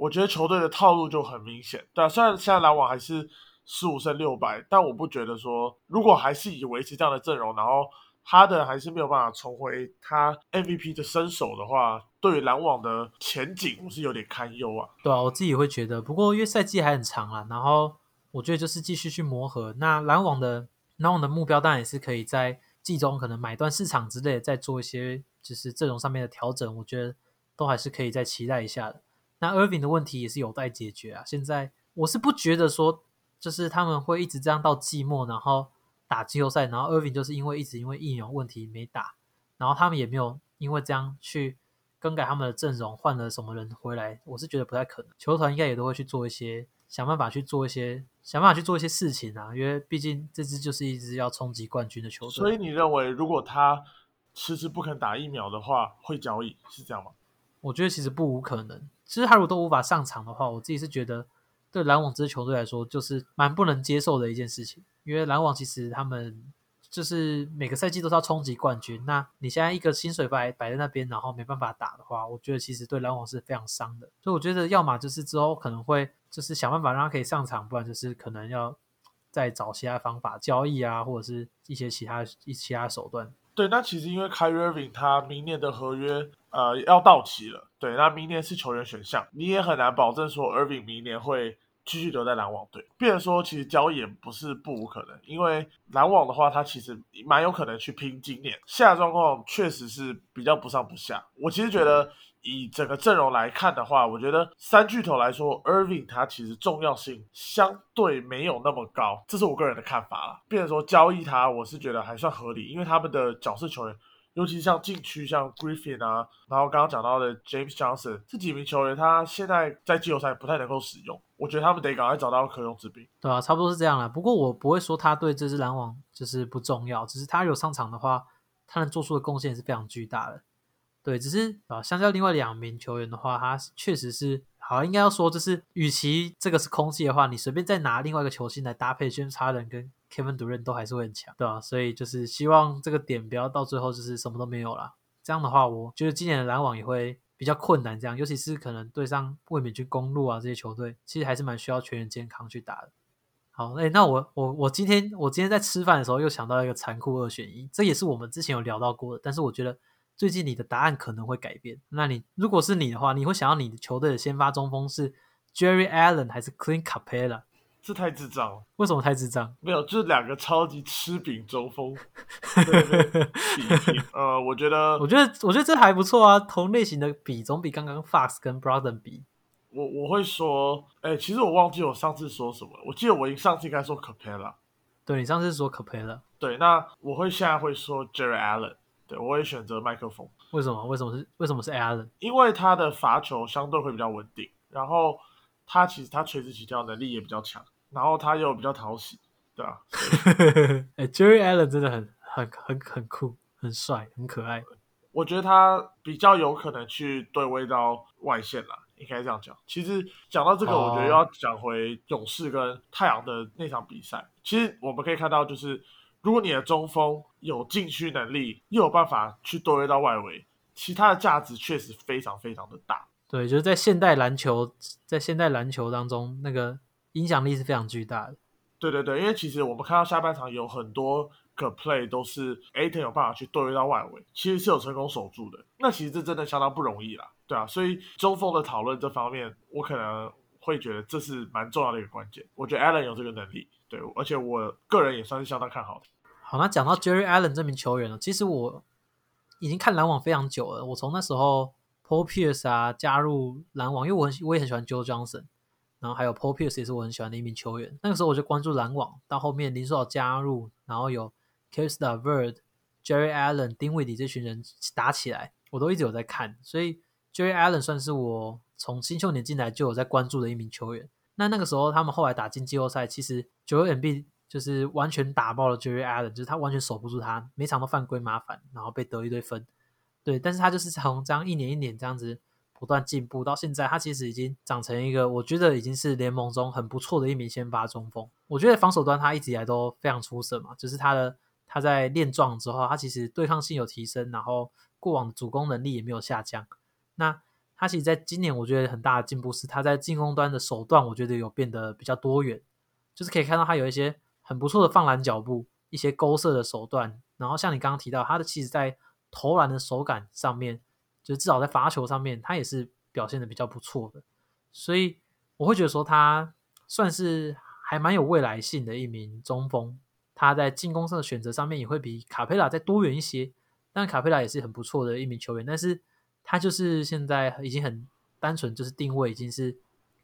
[0.00, 3.28] 我觉得球队的套路就很明显，对啊，虽然现在篮网还是
[3.66, 7.84] 十五胜六败，但我不觉得说，如果还是以维持这样的阵容，然后
[8.22, 14.88] 哈登还是没有办法重回他 MVP 的身手的话，对于篮网的前景我是有点堪忧啊。
[15.04, 17.96] 对啊，我自己会觉得，不过因为赛季还很长啊，然后
[18.30, 19.74] 我觉得就是继续去磨合。
[19.78, 27.14] 那篮网的篮网的目标当然也是可以在季中可能买断市场之类，再做一些就是阵容上面的调整，我觉得
[27.54, 29.02] 都还是可以再期待一下的。
[29.40, 31.24] 那 Irving 的问题也是有待解决啊！
[31.26, 33.02] 现在我是不觉得说，
[33.38, 35.68] 就是他们会一直这样到季末，然后
[36.06, 39.14] 打季后赛，然后 Irving 就是因为一直因为疫苗问题没打，
[39.56, 41.56] 然后他们也没有因为这样去
[41.98, 45.10] 更改他们的阵容，换了什么人回来，我是觉得不太可能。
[45.18, 52.32] 球团应该也都会去做一些想办法去做一些想办法去做一些事情啊，因为毕竟这支就是一支要冲击冠军的球队。
[52.32, 53.82] 所以你认为，如果他
[54.34, 57.12] 迟迟不肯打疫苗的话，会交易是这样吗？
[57.62, 58.88] 我觉得其实不无可能。
[59.10, 61.26] 其实他如果都无法上场的话，我自己是觉得
[61.72, 64.84] 对篮网这支球队来说，就是蛮不能接受的一件事情。
[65.02, 66.44] 因为篮网其实他们
[66.88, 74.08] 就是每个赛季都是要冲击冠军，那你现在一个薪水摆摆在那边，然后没办法打的话，我觉得其实对篮网是非常伤的。
[74.22, 78.76] 所以我觉得，要么就是之后可能会就是想办法让他可以上场，不然就是可能要
[79.32, 83.32] 再找其他方法交易啊，或者是一些其他一其他手段。
[83.60, 87.68] 对，那其实因为 Kyrie Irving 他明年的合约呃要到期了。
[87.78, 92.82] 对，那明年是球员选项，你也很难保证说 Irving 明年会继续留在篮网队。
[92.96, 98.58] 变说其实交易也不是不无可能，因为篮网的话，他其实蛮有可能去拼今年。
[98.64, 101.22] 现在状况确实是比较不上不下。
[101.36, 102.10] 我其实觉得
[102.42, 110.42] 以整个阵容来看的话，我觉得三巨头来说，Irving 他其实重要性相对没有那么高，这是我个人的看法啦。
[110.48, 113.96] 变说交易他，我是觉得还算合理，因为他们的角色球员。
[114.34, 123.04] 尤其像禁区，像 Griffin 啊，然后刚刚讲到的 James Johnson 这几名球员，他现在在季后赛不太能够使用，我觉得他们得赶快找到可用之兵。
[123.20, 124.08] 对啊，差不多是这样了。
[124.08, 128.24] 不过我不会说他对这支篮网就是不重要，只是他有上场的话，
[128.68, 130.40] 他能做出的贡献是非常巨大的。
[131.10, 141.60] 对，只是啊，相较另外两名球员的话，他确实是好，应该要说就是，与其这个是空气的话，你随便再拿另外一个球星来搭配 James Harden 跟 Kevin Durant 都还是会很强，对吧？
[141.60, 144.94] 所以就是希望这个点不要到最后就是什么都没有了。
[145.24, 147.98] 这样的话，我觉得今年的篮网也会比较困难。
[147.98, 152.92] 这样，尤其是可能对上卫冕军公路啊这些球队，其实还是蛮需要全员健康去打的。
[153.50, 159.20] 好，哎，那我我我今天我今天在吃饭的时候又想到一个残酷二选一，这也是我们之前有聊到过的。
[159.24, 159.76] 但是我觉得
[160.20, 161.80] 最近你的答案可能会改变。
[161.88, 165.14] 那你如果是你的话，你会想要你的球队的先发中锋是
[165.54, 167.44] Jerry Allen 还是 Clint Capella？
[167.80, 168.62] 这太智障了！
[168.76, 169.56] 为什么太智障？
[169.60, 171.94] 没有，就是两个超级吃饼中锋。
[171.94, 172.00] 比
[174.12, 176.38] 呃，我觉得，我觉得，我觉得这还不错啊。
[176.38, 179.24] 同类型的比总比刚刚 Fox 跟 Brother 比。
[179.70, 182.72] 我我会说，哎，其实我忘记我上次说什么。
[182.86, 184.52] 我记得我上次应该说 Capella。
[185.06, 186.20] 对你上次说 Capella。
[186.38, 188.76] 对，那我会现在会说 Jerry Allen。
[189.10, 190.28] 对我也选择麦克风。
[190.52, 190.84] 为什么？
[190.86, 192.08] 为什么是为什么是 Allen？
[192.20, 195.18] 因为他的罚球相对会比较稳定，然后
[195.66, 199.18] 他其实他垂直起跳能力也比较强，然后他又比较讨喜，
[199.56, 199.80] 对啊？
[200.94, 204.62] 哎，Jerry Allen 真的很很很很酷，很帅，很可爱。
[205.10, 208.86] 我觉得他比较有可能去对位到外线了。
[209.00, 209.56] 应该这样讲。
[209.66, 214.22] 其实讲到这个，我觉得要讲回勇士跟太阳的那场比赛。
[214.44, 215.82] 其实我们可以看到，就是
[216.22, 223.06] 如果你的中锋有禁区能力，又有办法去对位到外围，其他的价值确实非常非常的大。
[223.28, 224.74] 对，就是在现代篮球，
[225.06, 226.78] 在现代篮球当中，那个
[227.12, 228.36] 影响力是非常巨大的。
[228.78, 235.64] 对对对，因为其实我们看到下半场有很多个 play 都是 A ten 有办法去对位到外围，其实是有成功守住的。
[235.78, 237.30] 那其实这真的相当不容易啦。
[237.46, 242.44] 对啊，所以中锋的讨论这方面，我可能会觉得这是蛮重要的一个关键。
[242.54, 246.06] 我觉得 Allen 有这个能力，对，而且我个人也算是相当看好的。
[246.42, 248.82] 好，那讲到 Jerry Allen 这名球员呢，其实我
[249.58, 250.84] 已经看篮网非常久了。
[250.86, 251.74] 我从那时候
[252.06, 255.44] Paul Pierce 啊加入篮网，因为我很我也很喜欢 Joe Johnson，
[255.98, 257.98] 然后还有 Paul Pierce 也是我很喜欢的一名球员。
[258.02, 261.32] 那个时候我就关注篮网，到后面林书豪加入，然后有
[261.70, 262.56] k i s t a Bird、
[263.04, 264.62] Jerry Allen、丁威迪这群人
[264.94, 267.02] 打起来，我都一直有在看，所以。
[267.32, 271.08] Jerry Allen 算是我从新秀年进来就有在关注的一名球员。
[271.40, 279.66] 那那个时候他们后来打进季后赛，其实九 M B 就是完全打爆了 Jerry Allen，就是他完全守不住他，每场都犯规麻烦，然后被得一堆分。
[280.22, 282.38] 对，但是他就是从这样一年一年这样子
[282.78, 288.28] 不断进步，到现在他其实已经长成一个我觉得已经是联盟中很不错的一名先发中锋。
[288.48, 296.66] 我觉得防守端他一直以来都非常出色嘛，就是他的他在练壮之后，他其实对抗性有提升，然后过往的主攻能力也没有下降。
[297.14, 297.40] 那
[297.80, 302.60] 他其实在今年，我觉得很大的进步是他在进攻端的手段，我觉得有变得比较多元，
[303.14, 307.22] 就是可以看到他有一些很不错的放篮脚步，一些勾射的手段。
[307.38, 308.98] 然后像你刚刚提到，他的其实在
[309.30, 310.78] 投篮的手感上面，
[311.22, 314.22] 就是至少在罚球上面，他也是表现的比较不错的。
[314.70, 315.18] 所以
[315.56, 316.52] 我会觉得说，他
[316.86, 319.98] 算是还蛮有未来性的一名中锋。
[320.34, 323.52] 他在进攻上的选择上面也会比卡佩拉再多元一些，
[323.90, 326.02] 但卡佩拉也是很不错的一名球员，但是。
[326.44, 328.06] 他就是现在已经很
[328.38, 329.76] 单纯，就是定位已经是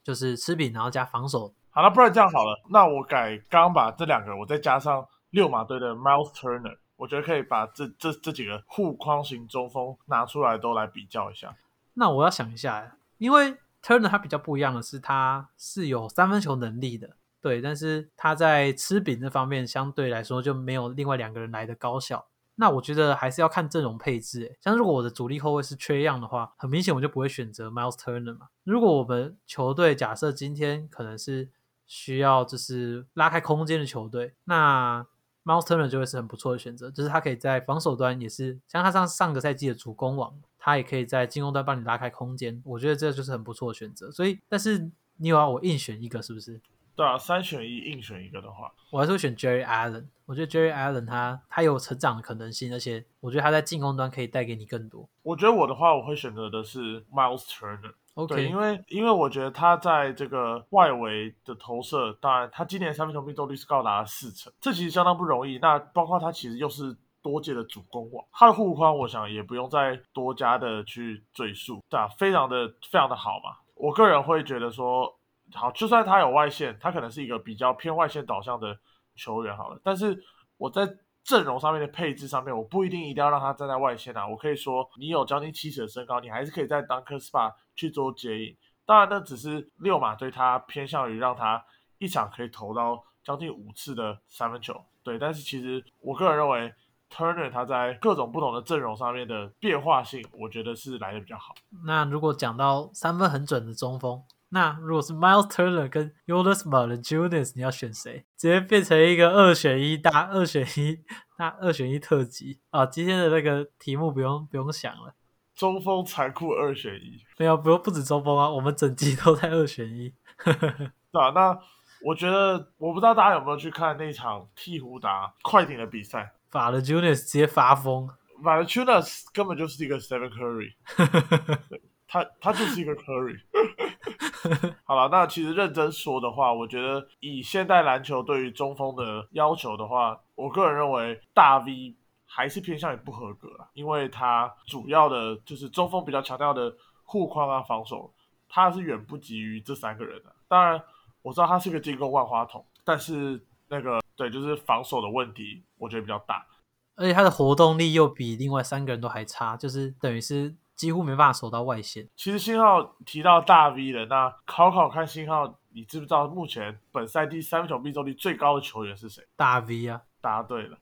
[0.02, 1.55] 就是吃饼，然后加防守。
[1.70, 11.55] 好了，不然这样好了，那我改刚刚把这两个，我再加上六马队的 Miles Turner，我觉得可以把这这这几个护框型中锋拿出来都来比较一下。
[11.94, 22.26] 那我要想一下，因为 Turner 他比较不一样的是，他是有三分球能力的，对，但是他在吃饼这方面相对来说就没有另外两个人来的高效。
[22.57, 28.49] 那我觉得还是要看阵容配置，像如果我的主力后卫是缺样的话，很明显我就不会选择 Miles Turner 嘛。
[28.64, 31.51] 如果我们球队假设今天可能是
[31.87, 35.07] 需要就是拉开空间的球队，那
[35.45, 44.11] Miles Turner 就会是很不错的选择，就是他可以在防守端也是像他上上个赛季的主攻王，他也可以在进攻端帮你拉开空间，我觉得这就是很不错的选择。
[44.11, 46.61] 所以，但是你有要我硬选一个是不是？
[46.96, 50.06] 对啊，三选一硬选一个的话，我还是会选 Jerry Allen。
[50.24, 55.09] 我觉得 Jerry Allen 他他有成长的可能性，而且我觉得他在进攻端可以带给你更多。
[55.22, 57.92] 我觉得我的话，我会选择的是 Miles Turner。
[58.14, 65.59] OK，因为因为我觉得他在这个外围的投射，当然他今年三分球命中率是高达四成，这其实相当不容易。
[65.59, 73.59] 那包括他其实又是多届的主攻王，他的护框我想也不用再多加的去赘述，对啊，非常的非常的好嘛。
[73.74, 75.15] 我个人会觉得说。
[75.52, 78.76] 好，就算他有外线，他可能是一个比较偏外线导向的
[79.14, 79.80] 球员好了。
[79.82, 80.20] 但是
[80.56, 80.88] 我在
[81.22, 84.26] 阵容上面的配置上面，我不一定一定要让他站在外线啊。
[84.26, 88.56] 我可以说，你有将近七尺的身高，你还是可以在 Dunker Spa 去做接应。
[88.85, 91.64] 当然，那只是六马对他偏向于让他
[91.98, 94.80] 一场可以投到将近五次的三分球。
[95.02, 96.72] 对，但是其实我个人认为
[97.11, 101.54] ，Turner 他在各种不同的阵容上面的变化性，我觉得是来的比较好。
[101.85, 104.22] 那如果讲到三分很准的中锋？
[104.50, 108.24] 那如果是 Miles Turner 跟 Jonas m a l e j u n i u s 你要选谁？
[108.37, 110.98] 直接变成一个二选一大二选一
[111.37, 112.87] 大二选一特辑啊！
[112.87, 115.14] 今天的那个题目不用不用想了，
[115.54, 120.14] 中锋残酷二选一，没有不用不止中锋啊，我们整集都在二选一。
[120.44, 121.59] 对啊，那
[122.02, 128.09] 我觉得我不知道大家有没有去看那场鹈鹕打快艇的比赛，法了 Junius 直接发疯，
[128.44, 130.74] 法的 Junius 根本就是一个 Seven Curry，
[132.09, 133.40] 他他就是一个 Curry。
[134.85, 148.12] 好了，那其实认真说的话，我觉得以现代篮球对于中锋的要求的话，我个人认为大 V 还是偏向于不合格啊，因为他主要的就是中锋比较强调的护框啊防守，
[148.49, 150.33] 他是远不及于这三个人的。
[150.47, 150.81] 当然
[151.23, 156.47] 我知道他是个进攻万花筒，但是那个对就是防守的问题，我觉得比较大，
[156.95, 160.55] 而且他的活动力又比另外三个人都还差，就是等于是。
[160.77, 162.09] 几乎没办法守到外线。
[162.15, 169.27] 其实信号提到大 V 了，那考考看信号，你知不知道目前本赛季三分球命中率最高的球员是谁？
[169.35, 170.03] 大 V 啊。
[170.27, 170.77] 答对了，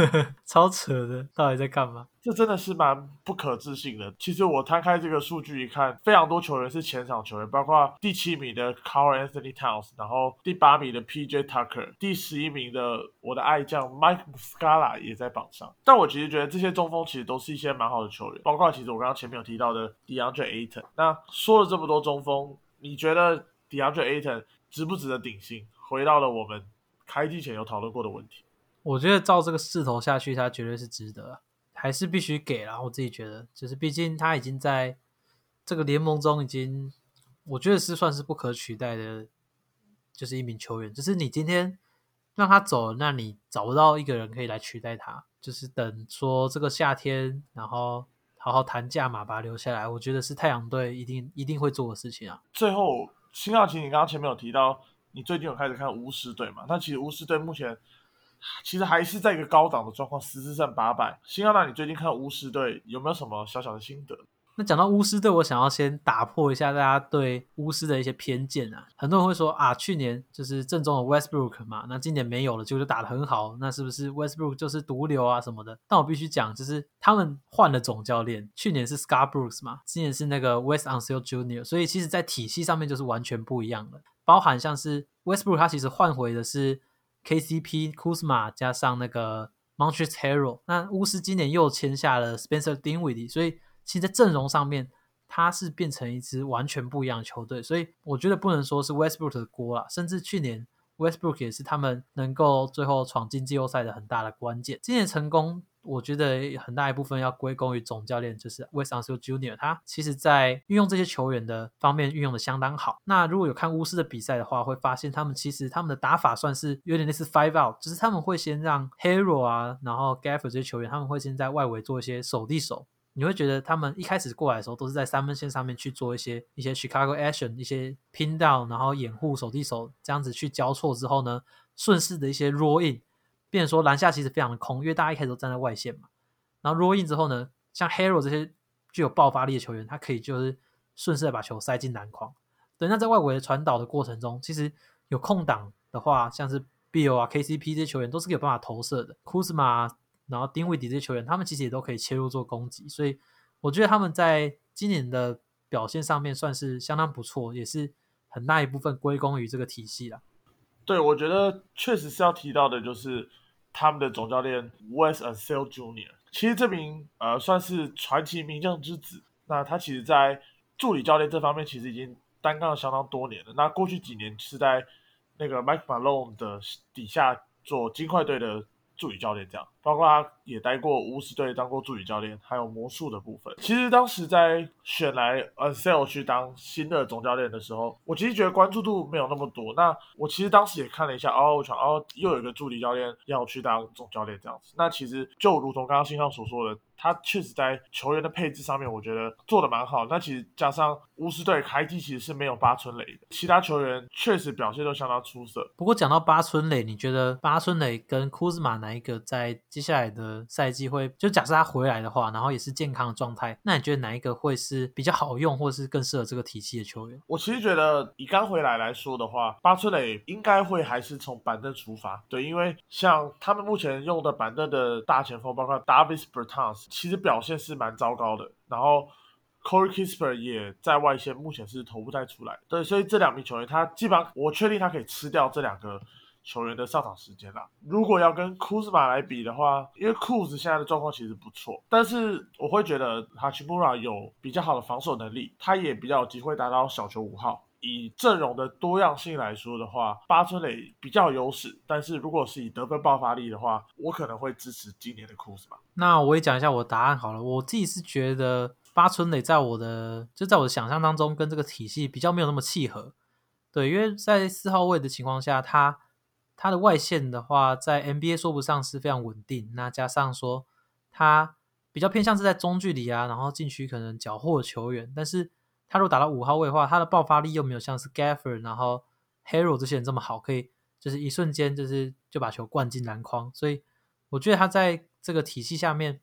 [0.44, 2.06] 超扯的，到底在干嘛？
[2.22, 4.12] 这真的是蛮不可置信的。
[4.18, 15.74] 其实我摊开这个数据一看，非常多球员是前场球员，包括第七名的 Carl Anthony Towns，然后第八名的 PJ Tucker，第十一名的我的爱将 Mike Muscala 也在榜上。
[15.82, 20.84] 但我其实觉得这些中锋其实都是一些蛮好的球员，包括其实我刚刚前面有提到的 DeAndre Ayton。
[20.96, 25.66] 那说了这么多中锋，你觉得 DeAndre Ayton 值不值得顶薪？
[25.88, 26.62] 回到了我们
[27.06, 28.44] 开机前有讨论过的问题。
[28.82, 31.42] 我觉得照这个势头下去，他绝对是值得，
[31.74, 32.82] 还是必须给了。
[32.84, 34.96] 我自己觉得，就是毕竟他已经在
[35.66, 36.90] 这个联盟中已经，
[37.44, 39.26] 我觉得是算是不可取代的，
[40.14, 40.92] 就是一名球员。
[40.94, 41.78] 就是你今天
[42.34, 48.06] 让他走，那你找不到一个人可以来取代他，就是等说这个夏天，然后
[48.38, 49.86] 好好谈价嘛，把他留下来。
[49.86, 52.42] 我觉得是太阳队一定一定会做的事情啊。
[52.54, 54.80] 最后，新奥奇，你刚刚前面有提到，
[55.12, 56.64] 你最近有开始看巫师队嘛？
[56.66, 57.76] 那其实巫师队目前。
[58.64, 61.18] 其实还是在一个高档的状况，十四胜八败。
[61.24, 64.16] 新奥纳，你最近看巫师队有没有什么小小的心得？
[64.56, 68.86] 那讲到巫师队，我想要先打破一下大家对巫师的一些偏见啊。
[68.96, 75.78] 很多人会说啊，去年就是正宗的 Westbrook 嘛，那今年没有了，结果就打得很好，那是不是 Westbrook 就是毒瘤啊什么的？
[75.88, 84.02] 但我必须讲，就是他们换了总教练，去年是 Scarbrooks 嘛，今年是那个 West Unseld Junior，所以其实在体系上面就是完全不一样的。
[84.26, 86.82] 包含像是 Westbrook，他其实换回的是。
[87.24, 94.90] KCP、Kuzma 加上那个 m o n t r e s Harrell，那巫师今年又签下了 Spencer Dinwiddie，所以其实在阵容上面，
[95.28, 97.62] 他是变成一支完全不一样的球队。
[97.62, 104.78] 所以我觉得不能说是 Westbrook 的锅了，甚至去年 Westbrook 也是他们能够最后闯进季后赛的很大的关键。
[104.82, 105.62] 今年成功。
[105.82, 113.00] 我觉得很大一部分要归功于总教练，就是 West Unseld Junior，他其实在运用这些球员的方面运用的相当好。
[113.04, 122.86] 那如果有看巫师的比赛的话，会发现他们其实他们的打法算是有点类似 Five Out，就是他们会先让 Hero 啊，然后 Gaffer 这些球员，他们会先在外围做一些手递手。
[123.14, 131.42] 你会觉得他们一开始过来的时候，都是在三分线上面去做一些一些 Chicago Action，一些拼到，然后掩护手递手这样子去交错之后呢，
[131.74, 133.00] 顺势的一些 Roll In。
[133.50, 136.08] 变说篮下其实非常的空，因为大家一开始都站在外线嘛。
[136.62, 138.52] 然后 roll in 之后呢，像 Hero 这些
[138.92, 140.56] 具有爆发力的球员，他可以就是
[140.94, 142.32] 顺势的把球塞进篮筐。
[142.78, 144.72] 对，那在外围的传导的过程中，其实
[145.08, 149.16] 有空档的话，像是 Bill 啊、KCP 这些球员都是有办法投射的。
[149.24, 149.90] Kuzma，
[150.26, 152.88] 然后丁威迪这些球员，他们其实也都可以切入做攻击。
[152.88, 153.18] 所以
[153.60, 157.92] 我觉得他们在今年的表现上面算是相当不错，也是
[158.28, 160.20] 很大一部分归功于这个体系了。
[160.84, 163.28] 对，我觉得确实是要提到的，就是。
[163.72, 169.22] 他们的总教练 Wes a n s e l Junior，其实这名呃算是传奇名将之子。
[169.46, 170.40] 那他其实，在
[170.76, 173.52] 助理教练这方面，其实已经单干了相当多年了。
[173.56, 174.84] 那过去几年是在
[175.38, 176.60] 那个 Mike Malone 的
[176.94, 178.64] 底下做金块队的。
[178.96, 183.54] 助理教练这样，包括他也待过巫师队当过助理教练，还有魔术的部分。
[183.58, 189.72] 其实当时在选来 Ansel 去当新的总教练的时候，我其实觉得关注度没有那么多。
[189.74, 194.74] 那我其实当时也看了一下，哦，我想哦，又有一个助理教练要去当总教练这样子。
[194.76, 196.78] 那其实就如同刚刚新上所说的。
[197.02, 200.04] 他确实在球员的配置上面，我觉得做的蛮好。
[200.04, 205.66] 那其实加上巫师队开机其实是没有八村垒的，其他球员确实表现都相当出色。
[205.78, 211.08] 不过讲到八村垒，你觉得八村垒跟库兹马哪一个在接下来的赛季会？
[211.10, 217.22] 就假设他回来的话，然后也是健康的状态，那你觉得哪一个会是比较好用，或是更适合这个体系的球员？
[217.28, 222.22] 我其实觉得以刚回来来说的话，巴村磊应该会还是从板凳出发。
[222.28, 226.86] 对，因为像他们目前用的板凳的大前锋，包括 Davis Bertans。
[226.90, 229.08] 其实表现是蛮糟糕的，然后
[229.62, 232.58] Corey Kisper 也在外线，目前是投不太出来。
[232.68, 236.00] 对，所以这两名球员，他基本上我确定他可以吃掉这两个
[236.42, 237.68] 球员的上场时间啦。
[237.86, 247.66] 如果要跟库兹马来比的话，因为库兹现在的状况其实不错，但是我会觉得哈奇穆拉有比较好的防守能力，他也比较有机会达到小球五号。
[247.82, 251.80] 以阵容的多样性来说的话，八村垒比较有优势。
[251.86, 255.78] 但是如果是以得分爆发力的话，我可能会支持今年的库兹马。
[255.94, 257.42] 那我也讲一下我的答案好了。
[257.42, 263.14] 我自己是觉得八村垒在我的就在我的想象当中跟这个体系比较没有那么契合。
[263.72, 265.98] 对，因为在四号位的情况下，他
[266.60, 269.70] 他的外线的话，在 NBA 说不上是非常稳定。
[269.72, 270.66] 那加上说
[271.10, 271.56] 他
[271.90, 275.50] 比较偏向是在中距离啊，然后禁区可能缴获球员，但是。
[275.92, 279.02] 他如果打到五号位的话，他的爆发力又没有像是 Gaffer 然后
[279.44, 283.82] Hero 这些人这么好，可以就是一瞬间就是就把球灌进篮筐，所以
[284.28, 286.20] 我觉得他在这个体系下面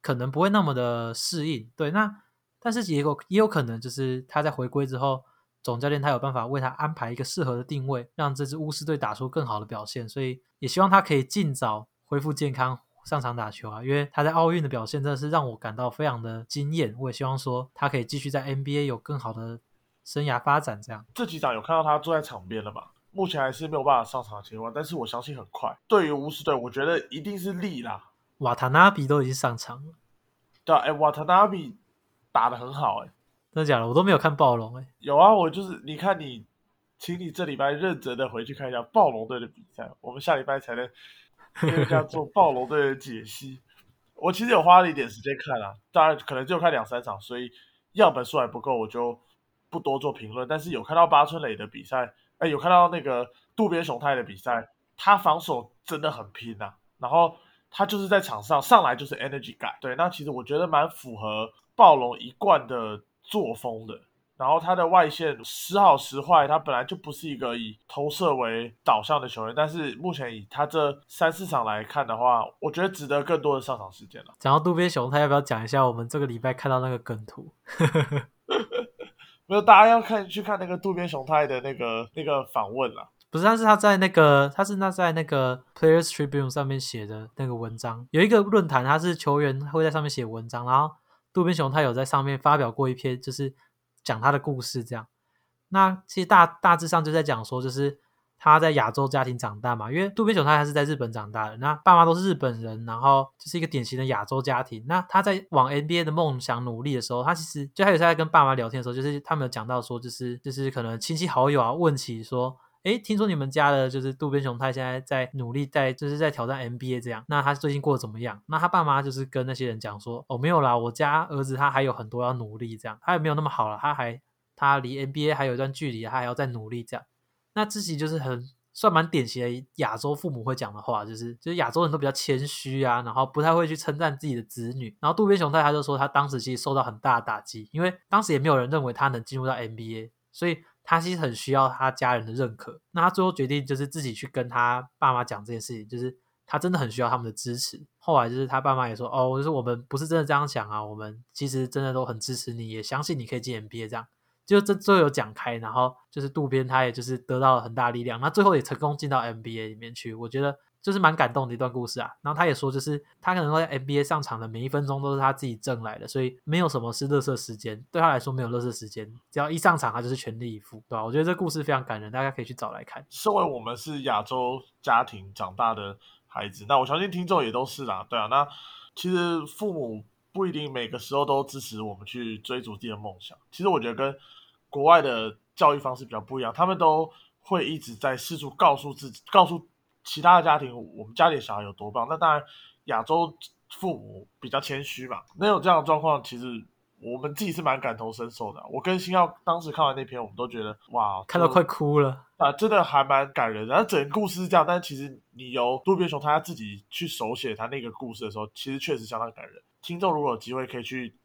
[0.00, 1.68] 可能不会那么的适应。
[1.74, 2.22] 对，那
[2.60, 5.24] 但是也有也有可能就是他在回归之后，
[5.62, 12.80] 总教练他有办法为他安排一个适合的定位，让这支巫师队打出更好的表现，所以也希望他可以尽早恢复健康。
[13.04, 16.94] 上场打球啊，因为他在奥运的表现真的是让我感到非常的惊艳。
[17.00, 19.58] 我也希望说他可以继续在 NBA 有更好的
[20.04, 20.80] 生涯发展。
[20.80, 22.82] 这样这几场有看到他坐在场边了嘛？
[23.10, 25.76] 目前还是没有办法上场的情况，但是我相信很快。
[25.88, 28.10] 对于巫师队，我觉得一定是利啦。
[28.38, 29.94] 瓦塔纳比都已经上场了，
[30.64, 31.76] 对啊，哎，瓦塔纳比
[32.30, 33.12] 打的很好，哎，
[33.52, 33.86] 真的假的？
[33.86, 36.44] 我都没有看暴龙，哎，有啊，我就是你看你，
[36.98, 40.88] 请你这礼拜认真的回去看一下暴龙队的比赛，我们下礼拜才能。
[41.64, 43.60] 因为叫做暴龙队的解析，
[44.14, 47.50] 我其实有花了一点时间看啊，当然可能就看两三场，所以
[47.92, 49.20] 样本数还不够，我就
[49.68, 50.48] 不多做评论。
[50.48, 56.72] 但是有看到八村垒的比赛，哎，有看到那个渡边雄太的比赛，他防守真的很拼呐。
[56.98, 57.36] 然后
[57.70, 62.98] 他就是在场上上来就是 energy guy，对，那其实我觉得蛮符合暴龙一贯的
[63.32, 63.98] 作风的。
[64.36, 74.34] 然后他的外线时好时坏，他本来就不是一个以投射为导向的球员，但是目前以他这三四场来看的话，我觉得值得更多的上场时间了。
[74.40, 77.52] 讲到渡边雄，他要不要讲一下我们这个礼拜看到那个梗图？
[79.46, 83.10] 没有，大家要看去看那个渡边雄太的那个那个访问了。
[83.30, 90.94] 不是，但是他在那个他是那在那个 Players Tribune 上面写的那个文章，有一个论坛，他是球员会在上面写文章，然后
[91.32, 93.54] 渡边雄太有在上面发表过一篇，就是。
[94.04, 95.06] 讲他的故事，这样，
[95.68, 98.00] 那其实大大致上就在讲说，就是
[98.36, 104.84] 他在亚洲家庭长大嘛，因为渡边雄太他是在日本长大的，那爸妈都是日本人，然后就是一个典型的亚洲家庭。
[104.88, 118.42] 那他在往 NBA 的梦想努力的时候，他其实就还有在跟爸妈聊天的时候，就是他们有讲到说，就是就是可能亲戚好友啊问起说，哎，听说你们家的就是渡边雄太现在在努力在就是在挑战 NBA 这样，那他最近过得怎么样？
[118.46, 124.20] 那他爸妈就是跟那些人讲说，哦，没有啦，我家儿子他还有很多要努力这样，他也没有那么好了，他还
[124.56, 127.06] 他离 NBA 还有一段距离，他还要再努力这样。
[127.54, 134.96] 那自己就是很算蛮典型的亚洲父母会讲的话，就是就是亚洲人都比较谦虚啊，然后不太会去称赞自己的子女。
[134.98, 140.64] 然后渡边雄太他就说，他当时其实受到很大的打击，因为当时也没有人认为他能进入到 NBA，所以。
[140.84, 146.16] 他其实很需要他家人的认可，那他最后决定就是自己去跟他爸妈讲这件事情，就是
[146.46, 147.84] 他真的很需要他们的支持。
[147.98, 154.06] 后来就是他爸妈也说：“哦，就是我们不是真的这样想啊，我们其实真的都很支持你，也相信你可以进 NBA。”这样
[154.44, 160.14] 就这最后有讲开，然后就是渡边他也就是得到了很大力量，那最后也成功进到 NBA 里面去。
[160.14, 160.58] 我觉得。
[160.82, 171.04] 就是蛮感动的一段故事啊，然后他也说，就是他可能在 NBA 上场的每一分钟都是他自己挣来的，所以没有什么是乐色时间，对他来说没有乐色时间，只要一上场他就是全力以赴，对吧？
[171.04, 173.06] 我觉得这故事非常感人，大家可以去找来看。
[173.08, 178.26] 身为我们是亚洲家庭长大的孩子，那我相信听众也都是啦，对啊。
[178.26, 178.44] 那
[178.96, 180.02] 其实父母
[180.32, 184.16] 不一定每个时候都支持我们去追逐自己的梦想，其实我觉得跟
[184.68, 187.08] 国外的教育方式比较不一样，他们都
[187.40, 189.68] 会一直在试图告诉自己，告诉。
[190.04, 192.06] 其他的家庭，我们家里的小孩有多棒？
[192.08, 192.42] 那当然，
[192.84, 193.36] 亚洲
[193.70, 195.22] 父母比较谦虚嘛。
[195.38, 196.46] 能有这样的状况，其实
[197.00, 198.62] 我们自己是蛮感同身受的。
[198.70, 202.50] 我跟星耀当时看完那篇，我们都觉得哇，看到快哭了啊！
[202.52, 203.66] 真的还蛮感人。
[203.66, 209.62] 然后整个故事是这样，但其实你由渡边雄他自己去手写他那个故事的时候，其实确实相当感人。
[209.80, 211.16] 听众如果有机会可以去，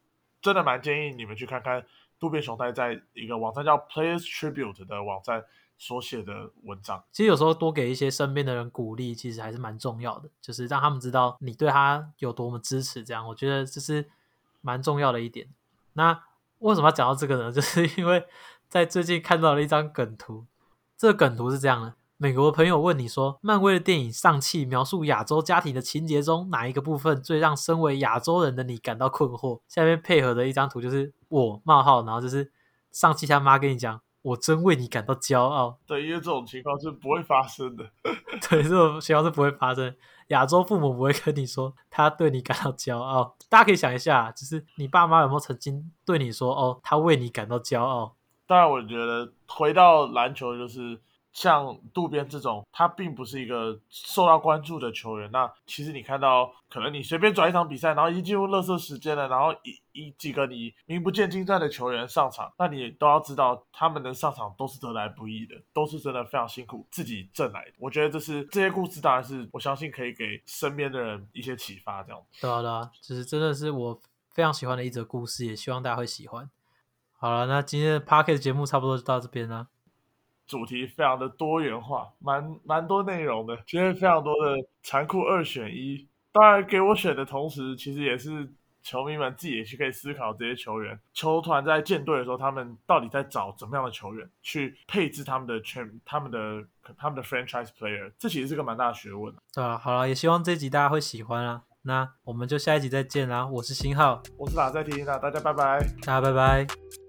[0.41, 1.83] 真的蛮建议你们去看看
[2.19, 5.43] 渡边雄太在一个网站叫 Players Tribute 的网站。
[5.77, 13.03] 所写的文章，其实有时候多给一些身边的人鼓励，其实还是蛮重要的，就是让他们知道你对他有多么支持。
[13.03, 14.09] 这样，我觉得这是
[14.61, 15.47] 蛮重要的一点。
[15.93, 16.23] 那
[16.59, 17.51] 为什么要讲到这个呢？
[17.53, 18.25] 就是因为
[18.67, 20.45] 在最近看到了一张梗图，
[20.97, 29.61] 这个梗图是这样的：美国朋友问你说，漫威的电影《上汽》描述亚洲家庭的情节中，哪一个部分最让身为亚洲人的你感到困惑？
[29.67, 32.51] 下面配合的一张图就是我冒号，然后就是
[32.91, 35.77] 上汽他妈跟你讲，我真为你感到骄傲。
[35.85, 37.85] 对，因为这种情况是不会发生的。
[38.49, 39.95] 对，这种情况是不会发生。
[40.27, 43.35] 亚洲父母不会跟你说他对你感到骄傲。
[43.49, 48.15] 大家可以想一下，就是你爸妈有没有曾经对你说，哦，他为你感到骄傲？
[48.45, 50.99] 当然，我觉得回到篮球就是。
[51.37, 55.29] 像渡边这种，他并不是一个受到关注的球员。
[55.31, 67.73] 那其实你看到，可能你随便转一场比赛，然后一进入热射时间了，然后一一几个你名不见经传的球员上场，那你都要知道，他们能上场都是得来不易的，都是真的非常辛苦自己挣来的。
[67.77, 72.01] 我觉得这是这些故事，当然是我相信可以给身边的人一些启发。
[72.01, 76.49] 这样，对啊，对啊，就是真的是我非常喜欢的一则故事，也希望大家会喜欢。
[77.19, 79.67] 好了，那今天的 p a r k e t 节目差不多就到这边了。
[80.47, 83.57] 主题非常的多元化，蛮蛮多内容的。
[83.67, 88.49] 今天非常多的残酷二选一，当然给我选的同时，其实也是
[88.81, 90.97] 球迷们自己也去可以思考这些球员。
[91.13, 96.63] 球团在建队的时候，他们到底在找怎么样的球员去配置他们的全、他们的、
[96.97, 98.11] 他们的 franchise player？
[98.17, 99.33] 这其实是个蛮大的学问。
[99.53, 101.63] 对啊，好了，也希望这集大家会喜欢啊。
[101.83, 103.47] 那我们就下一集再见啦！
[103.47, 105.05] 我是新浩，我是哪在听？
[105.05, 107.06] 那大家拜拜，大家拜拜。